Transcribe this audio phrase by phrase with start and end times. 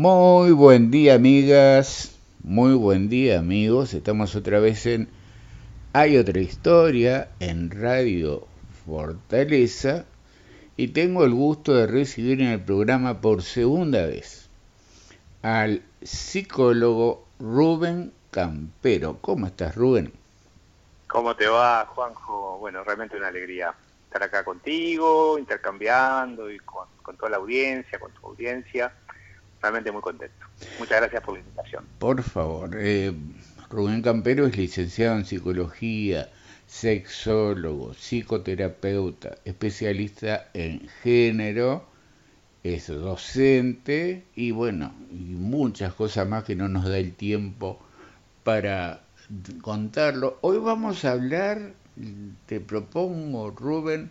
[0.00, 5.08] Muy buen día amigas, muy buen día amigos, estamos otra vez en
[5.92, 8.46] Hay otra historia en Radio
[8.86, 10.04] Fortaleza
[10.76, 14.48] y tengo el gusto de recibir en el programa por segunda vez
[15.42, 19.18] al psicólogo Rubén Campero.
[19.20, 20.12] ¿Cómo estás Rubén?
[21.08, 22.58] ¿Cómo te va Juanjo?
[22.60, 23.74] Bueno, realmente una alegría
[24.04, 26.86] estar acá contigo, intercambiando y con,
[27.16, 28.92] toda la audiencia, con tu audiencia.
[29.62, 30.46] Realmente muy contento.
[30.78, 31.84] Muchas gracias por la invitación.
[31.98, 33.12] Por favor, eh,
[33.70, 36.28] Rubén Campero es licenciado en psicología,
[36.66, 41.86] sexólogo, psicoterapeuta, especialista en género,
[42.62, 47.80] es docente y bueno, y muchas cosas más que no nos da el tiempo
[48.44, 49.00] para
[49.62, 50.38] contarlo.
[50.40, 51.72] Hoy vamos a hablar
[52.46, 54.10] te propongo, Rubén,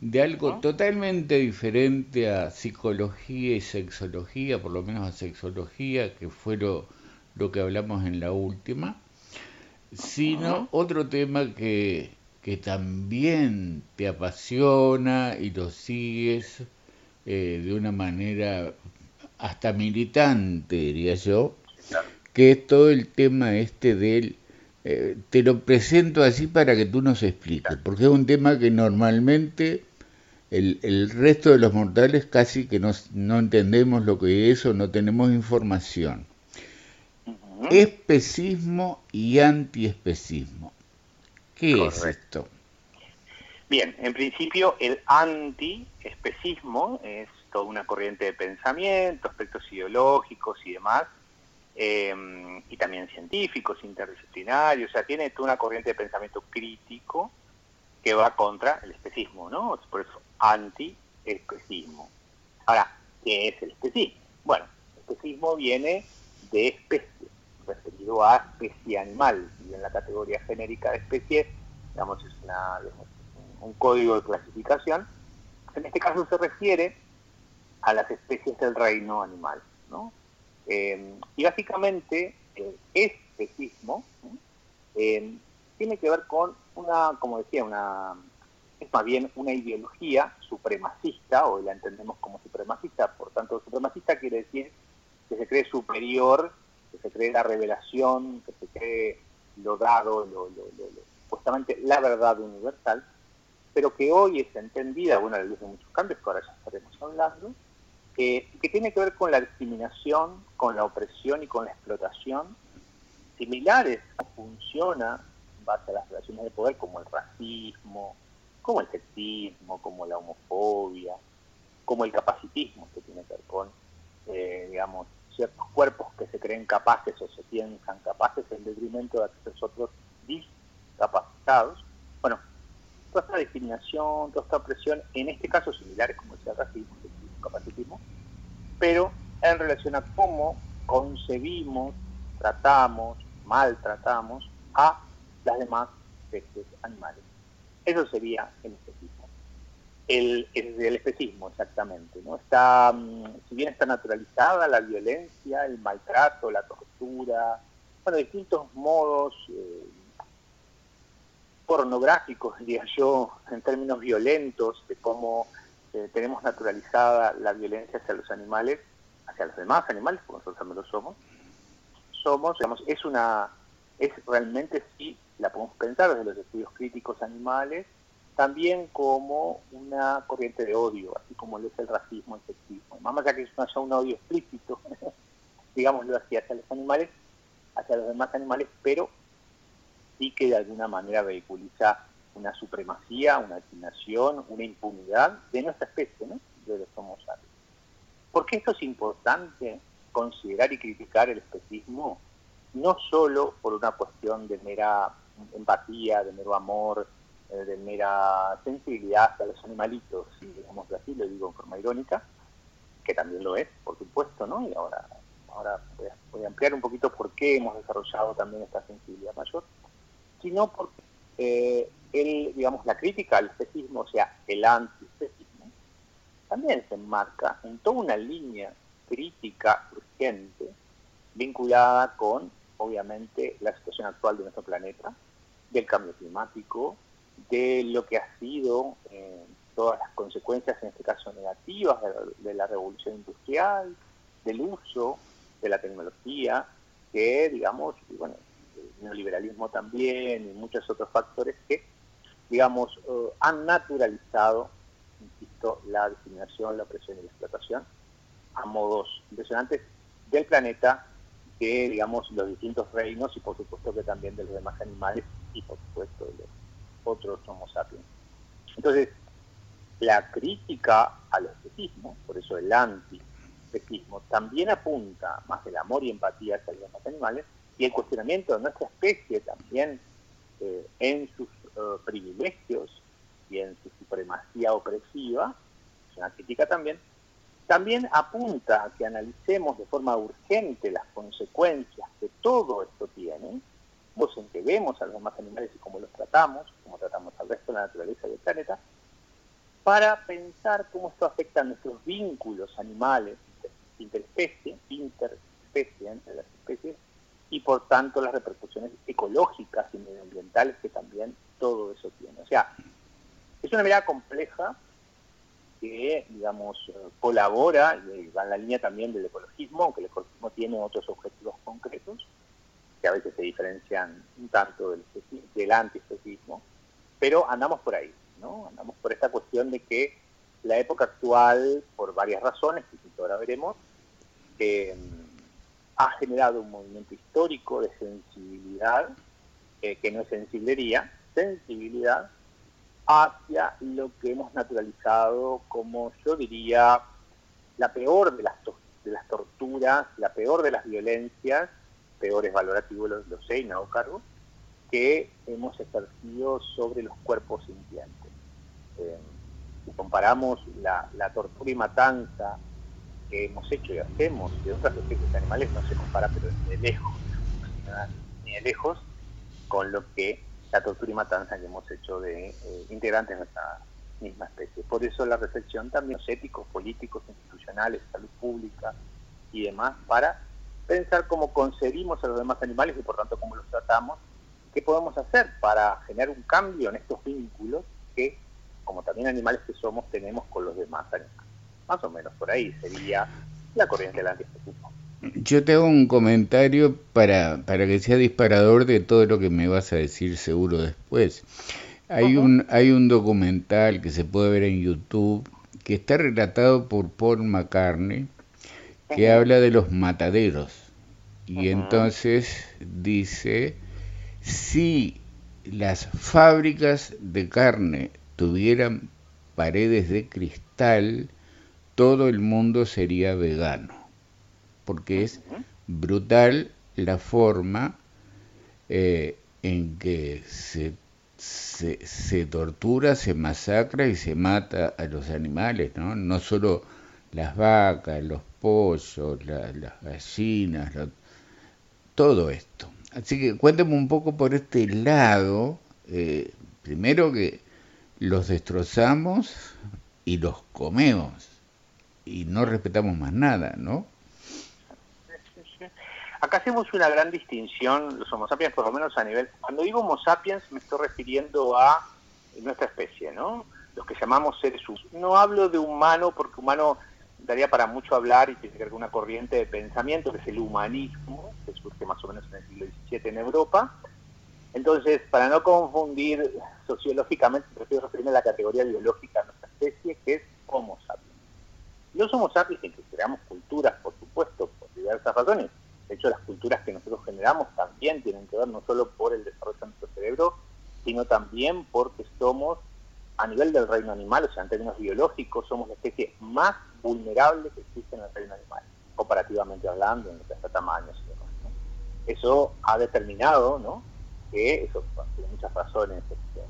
[0.00, 6.56] de algo totalmente diferente a psicología y sexología, por lo menos a sexología, que fue
[6.56, 6.86] lo,
[7.52, 9.00] que hablamos en la última,
[9.92, 12.10] sino otro tema que,
[12.42, 16.62] que también te apasiona y lo sigues
[17.26, 18.72] eh, de una manera
[19.38, 21.56] hasta militante, diría yo,
[22.32, 24.36] que es todo el tema este del
[24.84, 28.70] eh, te lo presento así para que tú nos expliques, porque es un tema que
[28.70, 29.82] normalmente
[30.50, 34.90] el, resto de los mortales casi que no, no entendemos lo que es o no
[34.90, 36.26] tenemos información.
[37.70, 40.72] Especismo y antiespecismo.
[41.54, 42.48] ¿Qué es esto?
[43.68, 51.04] Bien, en principio el antiespecismo es toda una corriente de pensamiento, aspectos ideológicos y demás,
[51.80, 57.30] Em, y también científicos, interdisciplinarios, o sea, tiene toda una corriente de pensamiento crítico
[58.02, 59.78] que va contra el especismo, ¿no?
[59.88, 62.08] Por eso, anti-especismo.
[62.66, 62.90] Ahora,
[63.24, 64.20] ¿qué es el especismo?
[64.44, 66.04] Bueno, el especismo viene
[66.52, 67.28] de especie,
[67.66, 71.50] referido a especie animal, y en la categoría genérica de especie,
[71.92, 72.32] digamos, es
[73.60, 75.06] un código de clasificación.
[75.74, 76.96] En este caso se refiere
[77.82, 80.12] a las especies del reino animal, ¿no?
[80.66, 84.04] Eh, y básicamente el especismo
[84.94, 85.36] eh,
[85.78, 88.14] tiene que ver con una, como decía, una
[88.80, 94.38] es más bien una ideología supremacista, o la entendemos como supremacista, por tanto supremacista quiere
[94.38, 94.70] decir
[95.28, 96.52] que se cree superior,
[96.92, 99.20] que se cree la revelación, que se cree
[99.62, 100.48] lo dado, lo,
[101.28, 103.04] justamente la verdad universal,
[103.74, 107.02] pero que hoy es entendida, bueno, a luz de muchos cambios que ahora ya estaremos
[107.02, 107.52] hablando,
[108.16, 112.56] que tiene que ver con la discriminación, con la opresión y con la explotación,
[113.36, 115.20] similares a funciona
[115.58, 118.16] en base a las relaciones de poder como el racismo,
[118.68, 121.14] como el sexismo, como la homofobia,
[121.86, 123.70] como el capacitismo, que tiene que ver con,
[124.26, 129.24] eh, digamos, ciertos cuerpos que se creen capaces o se piensan capaces en detrimento de
[129.24, 129.88] aquellos otros
[130.26, 131.82] discapacitados.
[132.20, 132.38] Bueno,
[133.10, 136.94] toda esta discriminación, toda esta opresión, en este caso similares como el racismo,
[137.40, 137.98] capacitismo,
[138.78, 141.94] pero en relación a cómo concebimos,
[142.38, 144.44] tratamos, maltratamos
[144.74, 145.00] a
[145.46, 145.88] las demás
[146.30, 147.27] especies animales.
[147.88, 149.28] Eso sería el especismo.
[150.08, 152.20] El, el, especismo, exactamente.
[152.22, 152.36] ¿no?
[152.36, 157.62] Está, mm, si bien está naturalizada la violencia, el maltrato, la tortura,
[158.04, 159.86] bueno, distintos modos eh,
[161.64, 165.46] pornográficos, diría yo, en términos violentos, de cómo
[165.94, 168.80] eh, tenemos naturalizada la violencia hacia los animales,
[169.26, 171.16] hacia los demás animales, porque nosotros también lo somos,
[172.22, 173.48] somos, digamos, es una,
[173.98, 177.86] es realmente sí, la podemos pensar desde los estudios críticos animales,
[178.36, 182.98] también como una corriente de odio, así como lo es el racismo, el sexismo.
[183.00, 184.80] Más allá que no haya un odio explícito,
[185.74, 187.08] digámoslo así, hacia los animales,
[187.74, 189.10] hacia los demás animales, pero
[190.18, 192.04] sí que de alguna manera vehiculiza
[192.34, 196.38] una supremacía, una asignación, una impunidad de nuestra especie, ¿no?
[196.66, 197.48] de los Homo sapiens.
[198.30, 199.80] ¿Por qué esto es importante
[200.12, 202.20] considerar y criticar el especismo?
[202.74, 205.12] No solo por una cuestión de mera
[205.54, 207.06] empatía, de mero amor,
[207.50, 212.22] eh, de mera sensibilidad hacia los animalitos, digamos así, lo digo en forma irónica,
[213.04, 214.68] que también lo es, por supuesto, ¿no?
[214.68, 215.06] Y ahora,
[215.48, 215.80] ahora
[216.30, 219.64] voy a, ampliar un poquito por qué hemos desarrollado también esta sensibilidad mayor,
[220.42, 221.02] sino porque
[221.38, 225.70] eh, el, digamos, la crítica al especismo, o sea, el antiespecismo,
[226.48, 228.72] también se enmarca en toda una línea
[229.08, 230.70] crítica urgente
[231.34, 235.14] vinculada con, obviamente, la situación actual de nuestro planeta,
[235.70, 236.96] del cambio climático,
[237.50, 239.44] de lo que ha sido eh,
[239.74, 241.98] todas las consecuencias, en este caso negativas,
[242.38, 243.94] de la, revolución industrial,
[244.44, 245.18] del uso
[245.62, 246.66] de la tecnología,
[247.12, 248.34] que, digamos, bueno,
[248.76, 251.84] el neoliberalismo también y muchos otros factores que,
[252.48, 254.70] digamos, eh, han naturalizado,
[255.20, 257.84] insisto, la discriminación, la opresión y la explotación
[258.54, 259.80] a modos impresionantes
[260.30, 261.06] del planeta,
[261.58, 265.62] que, digamos, los distintos reinos y por supuesto que también de los demás animales y
[265.62, 266.48] por supuesto de los
[267.04, 268.04] otros Homo sapiens.
[268.76, 269.08] Entonces,
[270.00, 276.56] la crítica al especismo, por eso el anti-especismo, también apunta más el amor y empatía
[276.56, 277.44] hacia los demás animales
[277.76, 280.00] y el cuestionamiento de nuestra especie también
[280.60, 283.02] eh, en sus eh, privilegios
[283.50, 285.54] y en su supremacía opresiva,
[286.10, 287.00] es una crítica también,
[287.68, 293.60] también apunta a que analicemos de forma urgente las consecuencias que todo esto tiene,
[294.16, 297.46] pues en que vemos a los demás animales y cómo los tratamos, cómo tratamos al
[297.46, 298.78] resto de la naturaleza y del planeta,
[299.84, 303.36] para pensar cómo esto afecta a nuestros vínculos animales,
[303.98, 306.96] interespecie, interespecie entre las especies,
[307.50, 312.40] y por tanto las repercusiones ecológicas y medioambientales que también todo eso tiene.
[312.40, 312.74] O sea,
[313.62, 314.74] es una mirada compleja
[315.80, 316.78] que, digamos,
[317.20, 321.54] colabora, y va en la línea también del ecologismo, aunque el ecologismo tiene otros objetivos
[321.64, 322.26] concretos,
[323.00, 325.04] que a veces se diferencian un tanto del,
[325.54, 326.62] del antiespecismo,
[327.18, 328.66] pero andamos por ahí, ¿no?
[328.68, 330.18] Andamos por esta cuestión de que
[330.62, 333.76] la época actual, por varias razones, que ahora veremos,
[334.58, 334.96] eh,
[335.96, 339.08] ha generado un movimiento histórico de sensibilidad,
[339.82, 342.30] eh, que no es sensiblería, sensibilidad
[343.08, 347.02] hacia lo que hemos naturalizado como yo diría
[347.78, 348.54] la peor de las,
[349.02, 351.70] de torturas, la peor de las violencias,
[352.20, 354.22] peor es valorativo, lo, sé y no hago cargo,
[354.90, 358.30] que hemos ejercido sobre los cuerpos sintientes.
[358.98, 359.18] Eh,
[359.86, 362.58] si comparamos la, tortura y matanza
[363.30, 366.78] que hemos hecho y hacemos de otras especies animales, no se compara, pero ni de
[366.78, 367.14] lejos,
[368.44, 368.98] ni de lejos,
[369.68, 373.78] con lo que la tortura y matanza que hemos hecho de eh, integrantes de nuestra
[374.20, 374.82] misma especie.
[374.82, 378.94] Por eso la reflexión también los éticos, políticos, institucionales, salud pública
[379.52, 380.40] y demás, para
[380.86, 384.18] pensar cómo concebimos a los demás animales y por tanto cómo los tratamos,
[384.74, 387.84] qué podemos hacer para generar un cambio en estos vínculos
[388.14, 388.38] que,
[388.84, 391.46] como también animales que somos, tenemos con los demás animales.
[391.86, 393.26] Más o menos por ahí sería
[393.74, 394.92] la corriente del antiespecismo.
[395.20, 399.66] Yo te hago un comentario para, para que sea disparador de todo lo que me
[399.66, 401.42] vas a decir seguro después.
[402.08, 405.48] Hay, un, hay un documental que se puede ver en YouTube
[405.82, 408.28] que está relatado por Paul McCartney
[409.14, 410.72] que habla de los mataderos.
[411.46, 413.74] Y entonces dice,
[414.40, 415.16] si
[415.64, 419.08] las fábricas de carne tuvieran
[419.56, 421.28] paredes de cristal,
[421.96, 423.97] todo el mundo sería vegano
[424.88, 425.40] porque es
[425.86, 427.98] brutal la forma
[428.88, 430.94] eh, en que se,
[432.46, 436.16] tortura, se masacra y se mata a los animales, ¿no?
[436.16, 436.84] No solo
[437.32, 440.90] las vacas, los pollos, las gallinas,
[442.14, 442.88] todo esto.
[443.12, 446.50] Así que cuéntame un poco por este lado, eh,
[446.82, 447.60] primero que
[448.20, 449.54] los destrozamos
[450.24, 451.46] y los comemos
[452.24, 454.06] y no respetamos más nada, ¿no?
[456.40, 459.50] Acá hacemos una gran distinción, los Homo sapiens, por lo menos a nivel...
[459.60, 462.06] Cuando digo Homo sapiens me estoy refiriendo a
[462.62, 463.64] nuestra especie, ¿no?
[463.94, 465.12] Los que llamamos seres humanos.
[465.12, 466.98] No hablo de humano porque humano
[467.38, 470.46] daría para mucho hablar y tiene que ver con una corriente de pensamiento que es
[470.46, 473.94] el humanismo, que surge más o menos en el siglo XVII en Europa.
[474.74, 480.34] Entonces, para no confundir sociológicamente, prefiero referirme a la categoría biológica de nuestra especie, que
[480.34, 481.27] es Homo sapiens.
[482.18, 485.70] Los Homo sapiens, en que creamos culturas, por supuesto, por diversas razones,
[486.08, 489.44] de hecho, las culturas que nosotros generamos también tienen que ver no solo por el
[489.44, 490.54] desarrollo de nuestro cerebro,
[491.04, 492.78] sino también porque somos,
[493.36, 497.70] a nivel del reino animal, o sea, en términos biológicos, somos la especie más vulnerable
[497.70, 498.82] que existe en el reino animal,
[499.14, 501.48] comparativamente hablando, en nuestros tamaños y demás.
[502.26, 504.02] Eso ha determinado, ¿no?
[504.50, 505.04] Que eso
[505.36, 506.66] tiene muchas razones, este,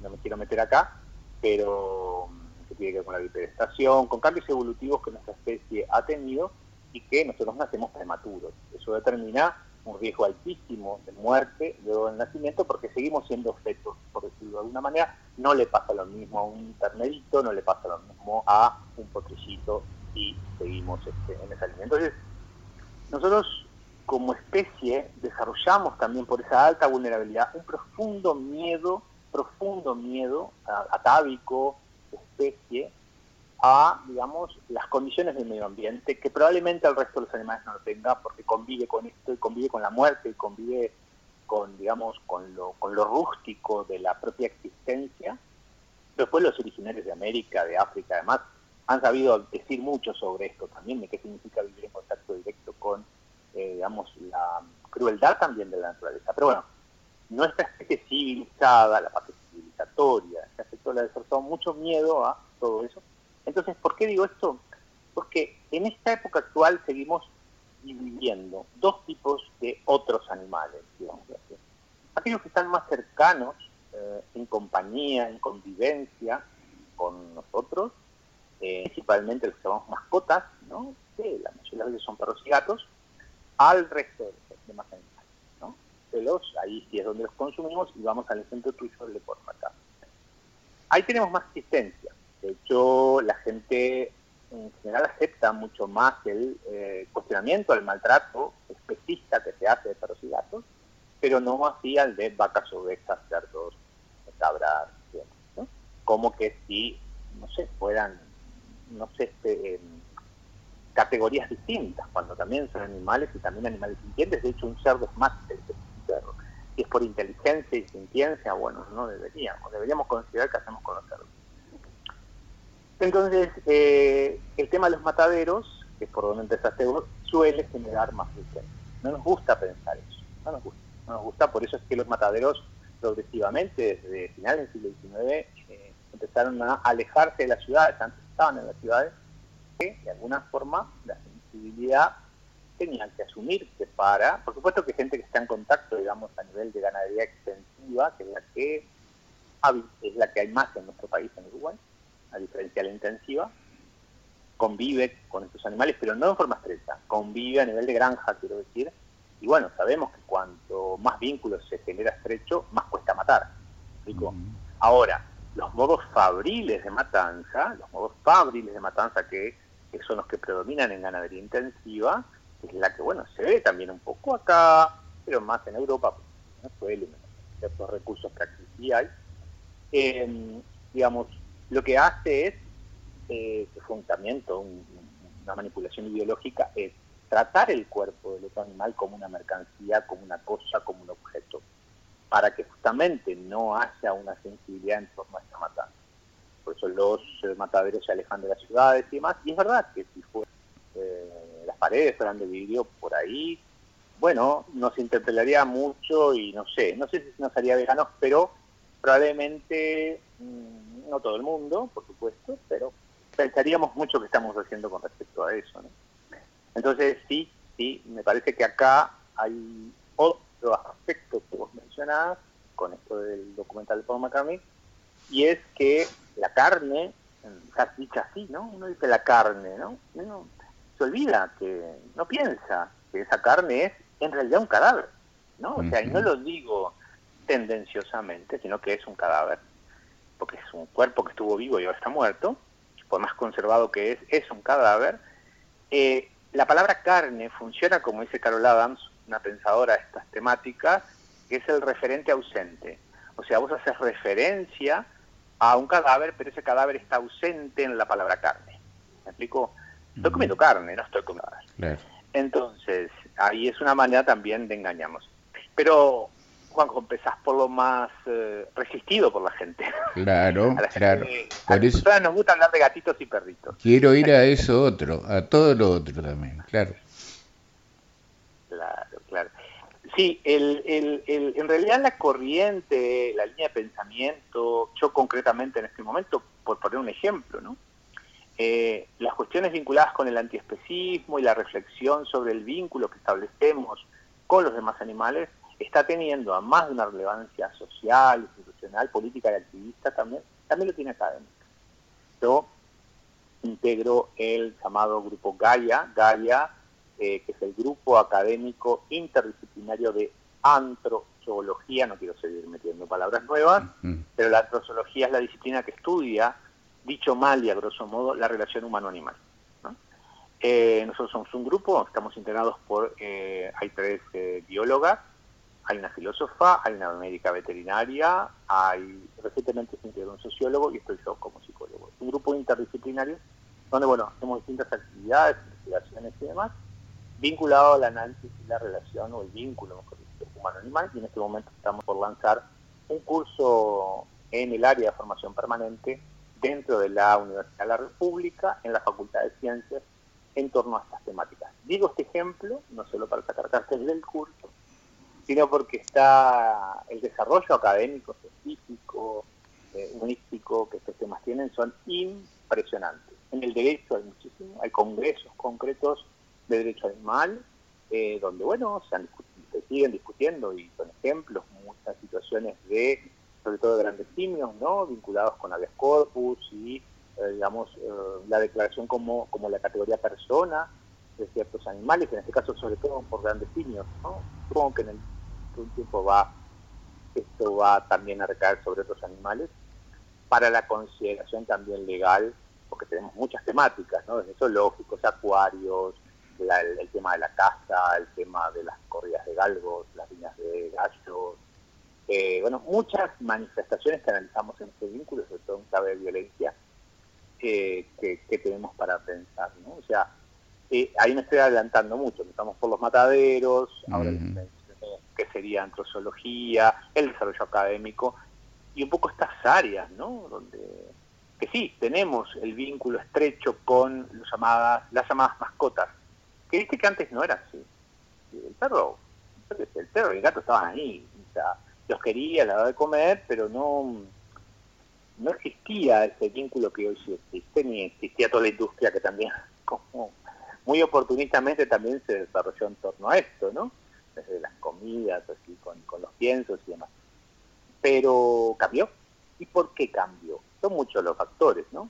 [0.00, 0.98] no me quiero meter acá,
[1.40, 2.30] pero
[2.78, 6.50] tiene que ver con la bipedestación, con cambios evolutivos que nuestra especie ha tenido
[6.92, 8.52] y que nosotros nacemos prematuros.
[8.74, 14.24] Eso determina un riesgo altísimo de muerte luego del nacimiento porque seguimos siendo fetos, por
[14.24, 15.18] decirlo de alguna manera.
[15.36, 19.06] No le pasa lo mismo a un ternerito, no le pasa lo mismo a un
[19.06, 19.82] potrillo
[20.14, 21.84] y seguimos este, en esa línea.
[21.84, 22.12] Entonces,
[23.10, 23.66] nosotros
[24.04, 30.50] como especie desarrollamos también por esa alta vulnerabilidad un profundo miedo, profundo miedo
[30.90, 31.78] atávico,
[32.16, 32.90] especie,
[33.60, 37.74] a, digamos, las condiciones del medio ambiente que probablemente el resto de los animales no
[37.74, 40.92] lo tenga porque convive con esto y convive con la muerte y convive
[41.46, 45.36] con, digamos, con lo, con lo rústico de la propia existencia.
[46.16, 48.40] Después los originarios de América, de África, además,
[48.86, 53.04] han sabido decir mucho sobre esto también, de qué significa vivir en contacto directo con,
[53.54, 54.60] eh, digamos, la
[54.90, 56.32] crueldad también de la naturaleza.
[56.32, 56.64] Pero bueno,
[57.30, 59.32] nuestra especie civilizada, la parte
[60.56, 63.02] que hace toda la despertado mucho miedo a todo eso.
[63.46, 64.58] Entonces, ¿por qué digo esto?
[65.14, 67.28] Porque en esta época actual seguimos
[67.82, 71.56] viviendo dos tipos de otros animales, digamos así.
[72.14, 73.54] Aquellos que están más cercanos,
[73.92, 76.44] eh, en compañía, en convivencia
[76.96, 77.92] con nosotros,
[78.60, 80.94] eh, principalmente los que llamamos mascotas, ¿no?
[81.16, 82.86] que la mayoría de veces son perros y gatos,
[83.56, 85.17] al resto de los demás animales.
[86.12, 86.20] ¿No?
[86.20, 89.72] los, ahí sí es donde los consumimos y vamos al ejemplo tuyo del deporte acá.
[90.90, 92.12] Ahí tenemos más existencia.
[92.42, 94.12] De hecho, la gente
[94.50, 99.94] en general acepta mucho más el eh, cuestionamiento al maltrato especista que se hace de
[99.94, 100.30] perros y
[101.20, 103.74] pero no así al de vacas, ovejas, cerdos,
[104.38, 104.88] cabras,
[105.56, 105.66] ¿no?
[106.04, 106.98] como que si,
[107.40, 108.20] no sé, fueran,
[108.90, 109.80] no sé, este, em,
[110.94, 115.16] categorías distintas, cuando también son animales y también animales sintientes, de hecho un cerdo es
[115.18, 116.34] más inteligente perro.
[116.74, 121.04] Si es por inteligencia y sintiencia, bueno, no deberíamos, deberíamos considerar que hacemos con los
[121.08, 121.26] cerdos.
[123.00, 128.12] Entonces, eh, el tema de los mataderos, que es por donde empezaste vos, suele generar
[128.12, 128.66] más riqueza.
[129.02, 130.80] No nos gusta pensar eso, no nos gusta.
[131.06, 132.64] No nos gusta, por eso es que los mataderos
[133.00, 138.58] progresivamente, desde finales del siglo XIX, eh, empezaron a alejarse de las ciudades, antes estaban
[138.58, 139.12] en las ciudades,
[139.78, 142.16] que de alguna forma la sensibilidad
[142.78, 146.72] tenía que asumirse para, por supuesto que gente que está en contacto, digamos, a nivel
[146.72, 148.86] de ganadería extensiva, que es la que,
[150.02, 151.76] es la que hay más en nuestro país, en Uruguay,
[152.32, 153.50] a diferencia de la intensiva,
[154.56, 158.58] convive con estos animales, pero no en forma estrecha, convive a nivel de granja, quiero
[158.58, 158.90] decir,
[159.40, 163.50] y bueno, sabemos que cuanto más vínculos se genera estrecho, más cuesta matar.
[164.80, 169.56] Ahora, los modos fabriles de matanza, los modos fabriles de matanza que,
[170.06, 172.24] son los que predominan en ganadería intensiva,
[172.62, 176.26] es la que, bueno, se ve también un poco acá, pero más en Europa, pues,
[176.62, 177.08] no suele,
[177.58, 179.08] ciertos recursos que aquí sí hay.
[179.92, 180.60] Eh,
[180.92, 181.26] digamos,
[181.70, 182.54] lo que hace es,
[183.28, 184.84] eh, que fue un
[185.44, 186.92] una manipulación ideológica, es
[187.28, 191.62] tratar el cuerpo del otro animal como una mercancía, como una cosa, como un objeto,
[192.28, 195.92] para que justamente no haya una sensibilidad en torno a esta matanza.
[196.64, 199.86] Por eso los eh, mataderos se alejan de las ciudades y demás, y es verdad
[199.94, 200.44] que si fue,
[200.94, 201.47] eh,
[201.78, 203.58] paredes fueran de vidrio por ahí,
[204.20, 208.50] bueno, nos interpelaría mucho y no sé, no sé si nos haría veganos, pero
[209.00, 210.20] probablemente...
[210.40, 212.92] Mm, no todo el mundo, por supuesto, pero
[213.36, 215.82] pensaríamos mucho que estamos haciendo con respecto a eso.
[216.74, 222.38] Entonces, sí, sí, me parece que acá hay otro aspecto que vos mencionás
[222.74, 224.60] con esto del documental de Paul McCartney,
[225.30, 226.06] y es que
[226.36, 227.12] la carne,
[227.96, 228.70] dicha así, ¿no?
[228.74, 229.98] Uno dice la carne, ¿no?
[230.98, 235.08] Se olvida que no piensa que esa carne es en realidad un cadáver,
[235.58, 235.76] ¿no?
[235.76, 236.92] O sea, y no lo digo
[237.46, 239.58] tendenciosamente, sino que es un cadáver
[240.38, 242.56] porque es un cuerpo que estuvo vivo y ahora está muerto,
[243.08, 245.18] por más conservado que es, es un cadáver.
[245.90, 251.02] Eh, la palabra carne funciona, como dice Carol Adams, una pensadora de estas temáticas,
[251.48, 252.98] que es el referente ausente.
[253.36, 255.04] O sea, vos haces referencia
[255.58, 258.80] a un cadáver, pero ese cadáver está ausente en la palabra carne.
[259.24, 259.74] ¿Me explico?
[260.18, 261.48] Estoy comiendo carne, no estoy comiendo.
[262.32, 265.28] Entonces, ahí es una manera también de engañarnos.
[265.74, 266.28] Pero
[266.70, 269.84] Juanjo, empezás por lo más eh, resistido por la gente.
[270.14, 271.26] Claro, claro.
[271.66, 273.76] por eso nos gusta hablar de gatitos y perritos.
[273.82, 276.94] Quiero ir a eso otro, a todo lo otro también, claro.
[278.68, 279.50] Claro, claro.
[280.14, 285.86] Sí, el, el, el, en realidad la corriente, la línea de pensamiento, yo concretamente en
[285.86, 287.76] este momento, por poner un ejemplo, ¿no?
[288.60, 294.04] Eh, las cuestiones vinculadas con el antiespecismo y la reflexión sobre el vínculo que establecemos
[294.48, 295.48] con los demás animales
[295.78, 300.94] está teniendo a más de una relevancia social, institucional, política y activista también, también lo
[300.94, 301.52] tiene académica.
[302.42, 302.66] Yo
[303.62, 306.70] integro el llamado grupo Gaia, Gaia,
[307.18, 313.84] eh, que es el grupo académico interdisciplinario de antrozoología, no quiero seguir metiendo palabras nuevas,
[314.34, 316.56] pero la antrozoología es la disciplina que estudia,
[317.04, 319.34] dicho mal y a grosso modo, la relación humano-animal.
[320.60, 324.20] Eh, nosotros somos un grupo, estamos integrados por, eh, hay tres
[324.66, 325.20] biólogas,
[325.84, 331.18] hay una filósofa, hay una médica veterinaria, hay recientemente se integró un sociólogo y estoy
[331.24, 332.08] yo como psicólogo.
[332.08, 333.38] Es un grupo interdisciplinario
[333.90, 336.72] donde, bueno, hacemos distintas actividades, investigaciones y demás,
[337.38, 340.02] vinculado al análisis y la relación o el vínculo,
[340.56, 342.64] humano-animal, y en este momento estamos por lanzar
[343.08, 346.20] un curso en el área de formación permanente
[346.60, 350.02] dentro de la Universidad de la República, en la Facultad de Ciencias,
[350.54, 351.70] en torno a estas temáticas.
[351.84, 354.68] Digo este ejemplo, no solo para sacar cartel del curso,
[355.46, 359.44] sino porque está el desarrollo académico, científico,
[359.94, 360.36] eh,
[360.90, 363.34] que estos temas tienen, son impresionantes.
[363.52, 366.26] En el derecho hay muchísimo, hay congresos concretos
[366.68, 367.64] de derecho animal,
[368.10, 369.16] eh, donde, bueno, se,
[369.72, 373.22] se siguen discutiendo y son ejemplos, muchas situaciones de
[373.68, 375.06] sobre todo de grandes simios, ¿no?
[375.06, 378.08] vinculados con habeas corpus y, eh, digamos, eh,
[378.48, 380.90] la declaración como, como la categoría persona
[381.36, 384.06] de ciertos animales, en este caso sobre todo por grandes simios.
[384.22, 384.40] ¿no?
[384.68, 385.20] Supongo que en el,
[385.94, 386.52] tiempo va
[387.34, 389.68] esto va también a recaer sobre otros animales
[390.48, 392.54] para la consideración también legal,
[392.88, 394.38] porque tenemos muchas temáticas, ¿no?
[394.38, 396.14] desde zoológicos, acuarios,
[396.58, 400.90] el, tema de la caza, el tema de las corridas de galgos, las líneas de
[400.96, 401.56] gallos,
[402.28, 406.74] eh, bueno, muchas manifestaciones que analizamos en este vínculo, sobre todo en clave de violencia,
[407.58, 408.06] que,
[408.62, 409.94] tenemos para pensar, ¿no?
[409.94, 410.30] O sea,
[410.90, 414.30] eh, ahí me estoy adelantando mucho, estamos por los mataderos, ahora
[415.36, 418.34] que sería antrozoología, el desarrollo académico,
[418.94, 420.48] y un poco estas áreas, ¿no?
[420.50, 421.06] Donde,
[421.58, 426.08] que sí, tenemos el vínculo estrecho con los llamadas, las llamadas mascotas,
[426.70, 427.82] que viste que antes no era así.
[428.52, 429.16] El perro,
[429.78, 431.74] el perro y el gato estaban ahí, o sea,
[432.08, 434.22] los quería, la de comer, pero no,
[435.38, 439.52] no existía ese vínculo que hoy sí existe, ni existía toda la industria que también,
[439.84, 440.32] como
[440.84, 443.92] muy oportunistamente también se desarrolló en torno a esto, ¿no?
[444.34, 447.10] Desde las comidas, así, con, con los piensos y demás.
[448.00, 449.10] Pero cambió.
[449.58, 450.60] ¿Y por qué cambió?
[450.80, 452.08] Son muchos los factores, ¿no?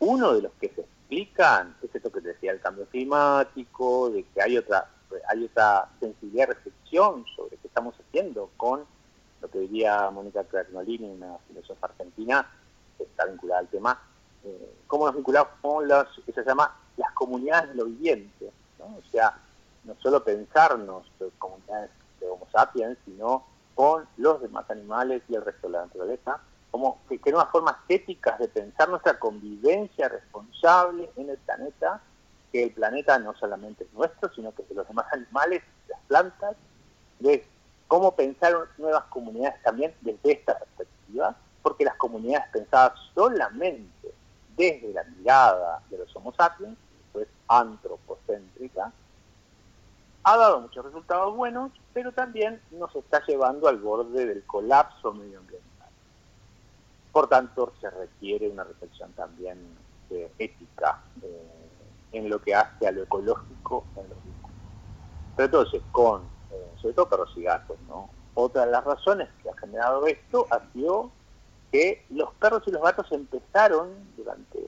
[0.00, 4.42] Uno de los que se explican es esto que decía el cambio climático, de que
[4.42, 4.90] hay otra
[5.28, 8.84] hay otra sensibilidad de reflexión sobre qué estamos haciendo con
[9.40, 12.46] lo que diría Mónica Cragnolini, una filósofa argentina
[12.98, 14.00] que está vinculada al tema,
[14.44, 18.84] eh, cómo nos vinculamos con las, que se llama las comunidades de lo viviente, ¿no?
[18.84, 19.38] o sea,
[19.84, 23.44] no solo pensarnos de comunidades de Homo sapiens, sino
[23.74, 27.76] con los demás animales y el resto de la naturaleza, como que, que nuevas formas
[27.88, 32.02] éticas de pensar nuestra convivencia responsable en el planeta
[32.52, 36.56] que el planeta no solamente es nuestro, sino que de los demás animales, las plantas,
[37.18, 37.44] de
[37.88, 44.14] cómo pensar nuevas comunidades también desde esta perspectiva, porque las comunidades pensadas solamente
[44.56, 48.92] desde la mirada de los homo sapiens, esto es antropocéntrica,
[50.22, 55.88] ha dado muchos resultados buenos, pero también nos está llevando al borde del colapso medioambiental.
[57.10, 59.58] Por tanto, se requiere una reflexión también
[60.10, 61.00] eh, ética.
[61.22, 61.69] Eh,
[62.12, 64.56] en lo que hace a lo ecológico en los vínculos.
[65.36, 68.10] Pero entonces, con, eh, sobre todo perros y gatos, ¿no?
[68.34, 71.10] Otra de las razones que ha generado esto ha sido
[71.72, 74.58] que los perros y los gatos empezaron durante,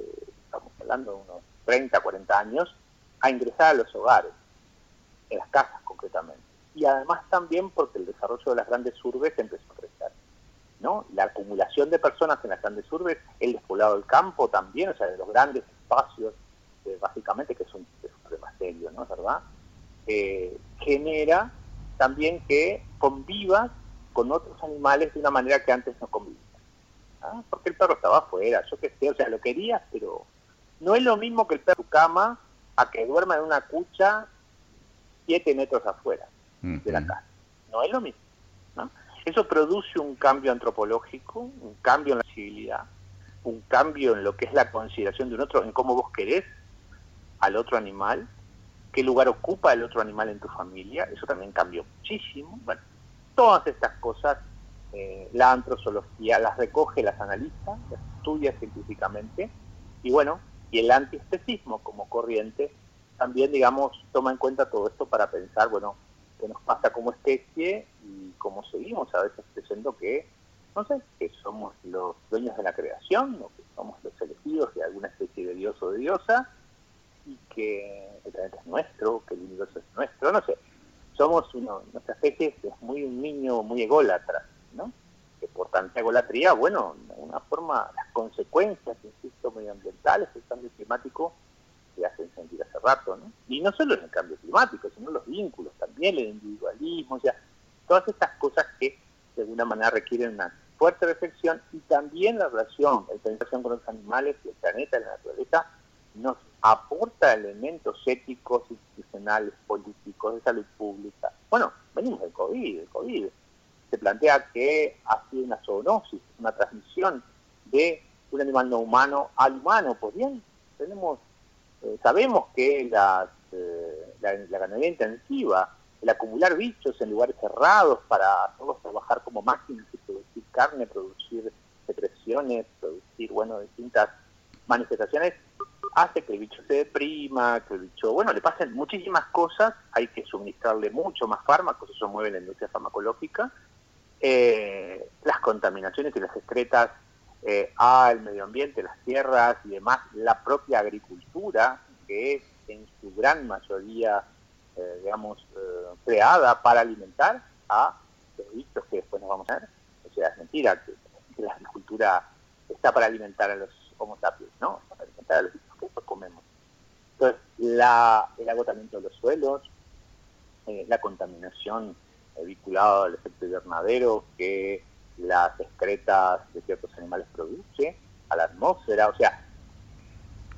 [0.45, 2.77] estamos hablando de unos 30, 40 años,
[3.21, 4.33] a ingresar a los hogares,
[5.31, 6.43] en las casas concretamente.
[6.75, 10.13] Y además también porque el desarrollo de las grandes urbes empezó a crecer.
[10.81, 11.05] ¿no?
[11.15, 15.07] La acumulación de personas en las grandes urbes, el despoblado del campo también, o sea,
[15.07, 16.35] de los grandes espacios
[17.01, 17.87] básicamente, que es un,
[18.23, 19.07] problema serio, ¿no?
[19.07, 19.41] ¿Verdad?
[20.07, 21.53] Eh, genera
[21.97, 23.71] también que convivas
[24.13, 26.43] con otros animales de una manera que antes no convivías.
[27.23, 27.43] ¿ah?
[27.49, 30.27] Porque el perro estaba afuera, yo qué sé, o sea, lo querías, pero
[30.81, 32.39] no es lo mismo que el perro en tu cama
[32.77, 34.27] a que duerma en una cucha
[35.27, 36.27] siete metros afuera
[36.61, 37.25] de la casa.
[37.71, 38.21] No es lo mismo.
[38.77, 38.91] ¿no?
[39.25, 42.85] Eso produce un cambio antropológico, un cambio en la civilidad,
[43.45, 46.45] un cambio en lo que es la consideración de un otro, en cómo vos querés
[47.43, 48.29] al otro animal,
[48.93, 52.59] qué lugar ocupa el otro animal en tu familia, eso también cambió muchísimo.
[52.65, 52.81] Bueno,
[53.35, 54.39] todas estas cosas
[54.93, 59.51] eh, la antrozoología las recoge, las analiza, las estudia científicamente,
[60.05, 62.73] y bueno, y el antiespecismo como corriente
[63.19, 65.97] también, digamos, toma en cuenta todo esto para pensar, bueno,
[66.39, 70.29] qué nos pasa como especie y cómo seguimos a veces creyendo que,
[70.77, 74.85] no sé, que somos los dueños de la creación o que somos los elegidos de
[74.85, 76.49] alguna especie de dios o de diosa,
[77.27, 80.57] y que el planeta es nuestro, que el universo es nuestro, no sé.
[81.17, 84.93] Somos uno, nuestra especie es muy un niño muy ególatra, ¿no?
[85.41, 91.35] Que por tanta egolatría, bueno, de alguna forma las consecuencias, insisto, medioambientales, el cambio climático,
[91.95, 93.31] se hacen sentir hace rato, ¿no?
[93.49, 97.37] Y no solo en el cambio climático, sino los vínculos también, el individualismo, o sea,
[97.87, 98.99] todas estas cosas que
[99.37, 103.89] de alguna manera requieren una fuerte reflexión y también la relación, la relación con los
[103.89, 105.67] animales, el planeta, la naturaleza,
[106.15, 111.33] nos aporta elementos éticos, institucionales, políticos, de salud pública.
[111.51, 113.27] Bueno, venimos del COVID, el COVID
[113.91, 117.23] se plantea que ha sido una zoonosis, una transmisión
[117.67, 119.97] de un animal no humano al humano.
[120.01, 120.43] Pues bien,
[120.79, 121.19] tenemos,
[121.83, 128.55] eh, sabemos que las, eh, la, ganadería intensiva, el acumular bichos en lugares cerrados para
[128.59, 131.53] todos trabajar como máquinas y producir carne, producir
[131.87, 134.09] secreciones, producir, bueno, distintas
[134.67, 135.35] manifestaciones,
[135.95, 140.09] hace que el bicho se deprima, que el bicho, bueno, le pasen muchísimas cosas, hay
[140.09, 143.53] que suministrarle mucho más fármacos, eso mueve la industria farmacológica,
[144.21, 146.91] eh, las contaminaciones y las excretas
[147.43, 153.15] eh, al medio ambiente, las tierras y demás, la propia agricultura, que es en su
[153.15, 154.23] gran mayoría,
[154.77, 155.45] eh, digamos,
[156.05, 157.99] creada para alimentar a
[158.39, 159.69] los bichos que después nos vamos a ver.
[160.11, 160.93] O sea, es mentira que,
[161.39, 162.29] la agricultura
[162.69, 164.81] está para alimentar a los homo sapiens, ¿no?
[164.89, 165.72] Para alimentar a los bichos
[166.05, 166.43] comemos.
[167.13, 169.63] Entonces, la, el agotamiento de los suelos,
[170.67, 171.97] la contaminación
[172.45, 174.85] vinculada al efecto invernadero que
[175.19, 177.97] las excretas de ciertos animales produce
[178.29, 179.39] a la atmósfera, o sea,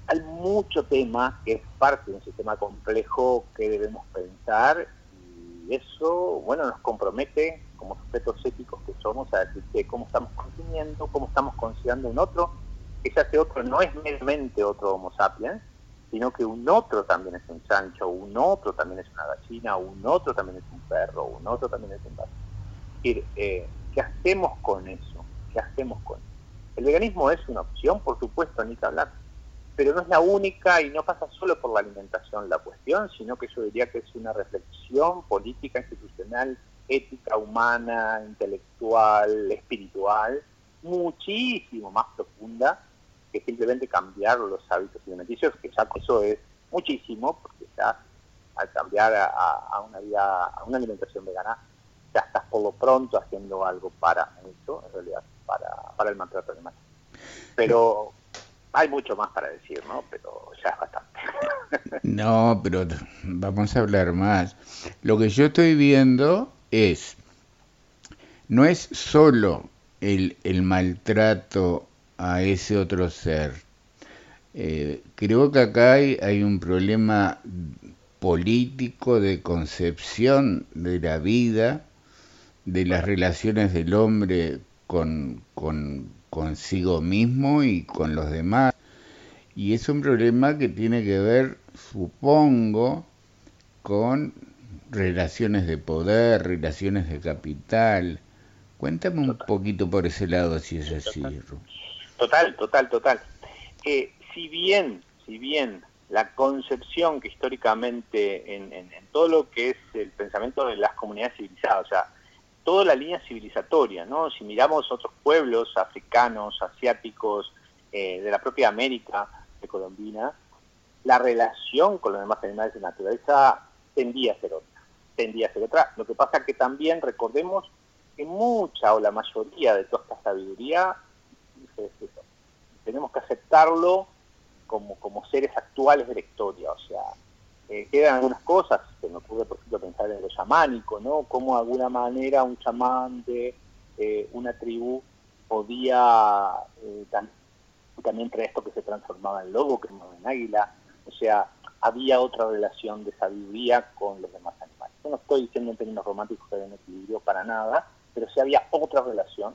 [0.06, 4.86] hay mucho tema que es parte de un sistema complejo que debemos pensar
[5.66, 10.30] y eso, bueno, nos compromete como sujetos éticos que somos a decir que cómo estamos
[10.34, 12.52] consumiendo, cómo estamos considerando un otro,
[13.10, 15.62] que ese otro no es meramente otro Homo sapiens,
[16.10, 20.04] sino que un otro también es un chancho, un otro también es una gallina, un
[20.06, 22.30] otro también es un perro, un otro también es un gato.
[23.02, 25.24] Es decir, eh, ¿Qué hacemos con eso?
[25.52, 26.26] ¿Qué hacemos con eso?
[26.74, 29.12] El veganismo es una opción, por supuesto, ni que hablar,
[29.76, 33.36] pero no es la única y no pasa solo por la alimentación la cuestión, sino
[33.36, 40.42] que yo diría que es una reflexión política, institucional, ética, humana, intelectual, espiritual,
[40.82, 42.84] muchísimo más profunda
[43.34, 46.38] que simplemente cambiar los hábitos alimenticios, que ya eso es
[46.70, 47.98] muchísimo, porque ya
[48.54, 51.58] al cambiar a, una vida, a una alimentación vegana,
[52.14, 56.52] ya estás por lo pronto haciendo algo para eso, en realidad, para, para el maltrato
[56.52, 56.74] animal.
[57.56, 58.12] Pero
[58.72, 60.04] hay mucho más para decir, ¿no?
[60.10, 61.10] Pero ya es bastante.
[62.04, 62.86] No, pero
[63.24, 64.54] vamos a hablar más.
[65.02, 67.16] Lo que yo estoy viendo es,
[68.46, 69.64] no es solo
[70.00, 73.52] el, el maltrato a ese otro ser.
[74.54, 77.40] Eh, creo que acá hay, hay un problema
[78.20, 81.84] político de concepción de la vida
[82.64, 88.74] de las relaciones del hombre con, con consigo mismo y con los demás.
[89.54, 91.58] Y es un problema que tiene que ver,
[91.92, 93.06] supongo,
[93.82, 94.34] con
[94.90, 98.18] relaciones de poder, relaciones de capital.
[98.78, 101.22] Cuéntame un poquito por ese lado si es así.
[102.16, 103.20] Total, total, total.
[103.84, 109.70] Eh, si bien, si bien la concepción que históricamente en, en, en, todo lo que
[109.70, 112.06] es el pensamiento de las comunidades civilizadas, o sea,
[112.64, 114.30] toda la línea civilizatoria, ¿no?
[114.30, 117.52] Si miramos otros pueblos africanos, asiáticos,
[117.92, 119.28] eh, de la propia América
[119.60, 120.32] de Colombina,
[121.04, 124.82] la relación con los demás animales de naturaleza tendía a ser otra,
[125.14, 125.92] tendía a ser otra.
[125.96, 127.70] Lo que pasa que también recordemos
[128.16, 130.96] que mucha o la mayoría de toda esta sabiduría
[132.84, 134.06] tenemos que aceptarlo
[134.66, 137.02] como, como seres actuales de la historia, o sea,
[137.68, 141.22] eh, quedan algunas cosas, se me ocurre por ejemplo pensar en lo chamánico, ¿no?
[141.22, 143.54] Cómo de alguna manera un chamán de
[143.96, 145.02] eh, una tribu
[145.48, 146.50] podía
[146.82, 147.06] eh,
[148.02, 150.74] también traer esto que se transformaba en lobo, que en águila,
[151.06, 151.48] o sea,
[151.80, 154.94] había otra relación de sabiduría con los demás animales.
[155.02, 158.40] Yo no estoy diciendo en términos románticos que había un equilibrio para nada, pero sí
[158.40, 159.54] había otra relación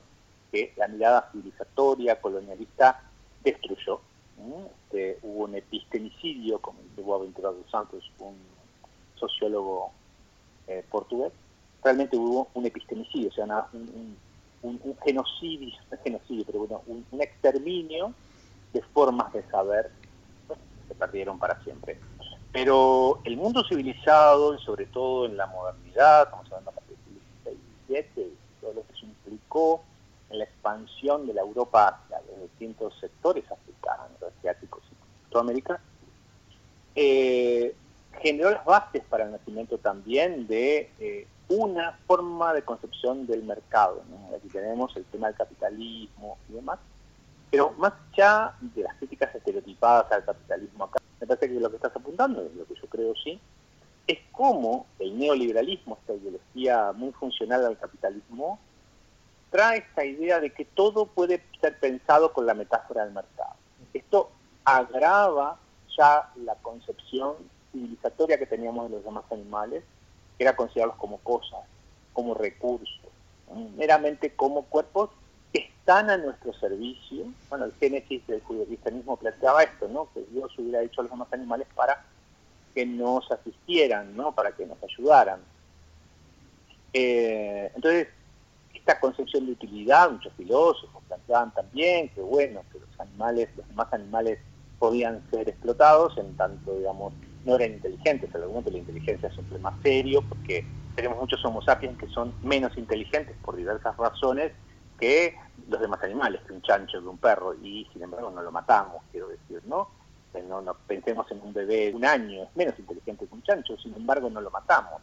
[0.51, 3.01] que la mirada civilizatoria, colonialista,
[3.43, 4.01] destruyó
[4.89, 8.35] este, hubo un epistemicidio, como dice Boaventura dos Santos, un
[9.15, 9.91] sociólogo
[10.67, 11.31] eh, portugués,
[11.83, 14.17] realmente hubo un epistemicidio, o sea, un,
[14.61, 18.13] un, genocidio, no genocidio, pero bueno, un, exterminio
[18.73, 19.91] de formas de saber
[20.47, 20.55] que
[20.87, 21.99] se perdieron para siempre.
[22.51, 27.53] Pero el mundo civilizado, y sobre todo en la modernidad, como sabemos, en
[27.95, 28.29] el siglo
[28.61, 29.83] todo lo que se implicó
[30.29, 35.79] en la expansión de la Europa hacia los distintos sectores africanos, asiáticos y América,
[36.95, 37.75] eh,
[38.21, 44.03] generó las bases para el nacimiento también de eh, una forma de concepción del mercado.
[44.35, 46.79] Aquí tenemos el tema del capitalismo y demás,
[47.49, 51.77] pero más allá de las críticas estereotipadas al capitalismo acá, me parece que lo que
[51.77, 53.39] estás apuntando, es lo que yo creo sí,
[54.07, 58.59] es cómo el neoliberalismo, esta ideología muy funcional al capitalismo,
[59.49, 63.55] trae esta idea de que todo puede ser pensado con la metáfora del mercado.
[63.93, 64.31] Esto
[64.63, 65.57] agrava
[65.97, 67.35] ya la concepción
[67.71, 69.83] civilizatoria que teníamos de los demás animales,
[70.37, 71.59] que era considerarlos como cosas,
[72.13, 72.99] como recursos,
[73.75, 75.09] meramente como cuerpos
[75.51, 77.25] que están a nuestro servicio.
[77.49, 80.09] Bueno, el génesis del cristianismo planteaba esto, ¿no?
[80.13, 82.03] Que Dios hubiera hecho a los demás animales para
[82.73, 84.31] que nos asistieran, ¿no?
[84.33, 85.39] Para que nos ayudaran.
[86.93, 88.07] Eh, entonces,
[88.79, 93.87] esta concepción de utilidad, muchos filósofos planteaban también que bueno, que los animales, los demás
[93.91, 94.39] animales
[94.79, 97.13] podían ser explotados en tanto, digamos,
[97.45, 98.33] no eran inteligentes.
[98.33, 100.65] El argumento de la inteligencia es siempre más serio porque
[100.95, 104.51] tenemos muchos homo sapiens que son menos inteligentes por diversas razones
[104.99, 105.35] que
[105.69, 109.01] los demás animales, que un chancho, que un perro, y sin embargo no lo matamos,
[109.11, 109.89] quiero decir, ¿no?
[110.47, 113.77] No, no pensemos en un bebé de un año, es menos inteligente que un chancho,
[113.77, 115.01] sin embargo no lo matamos.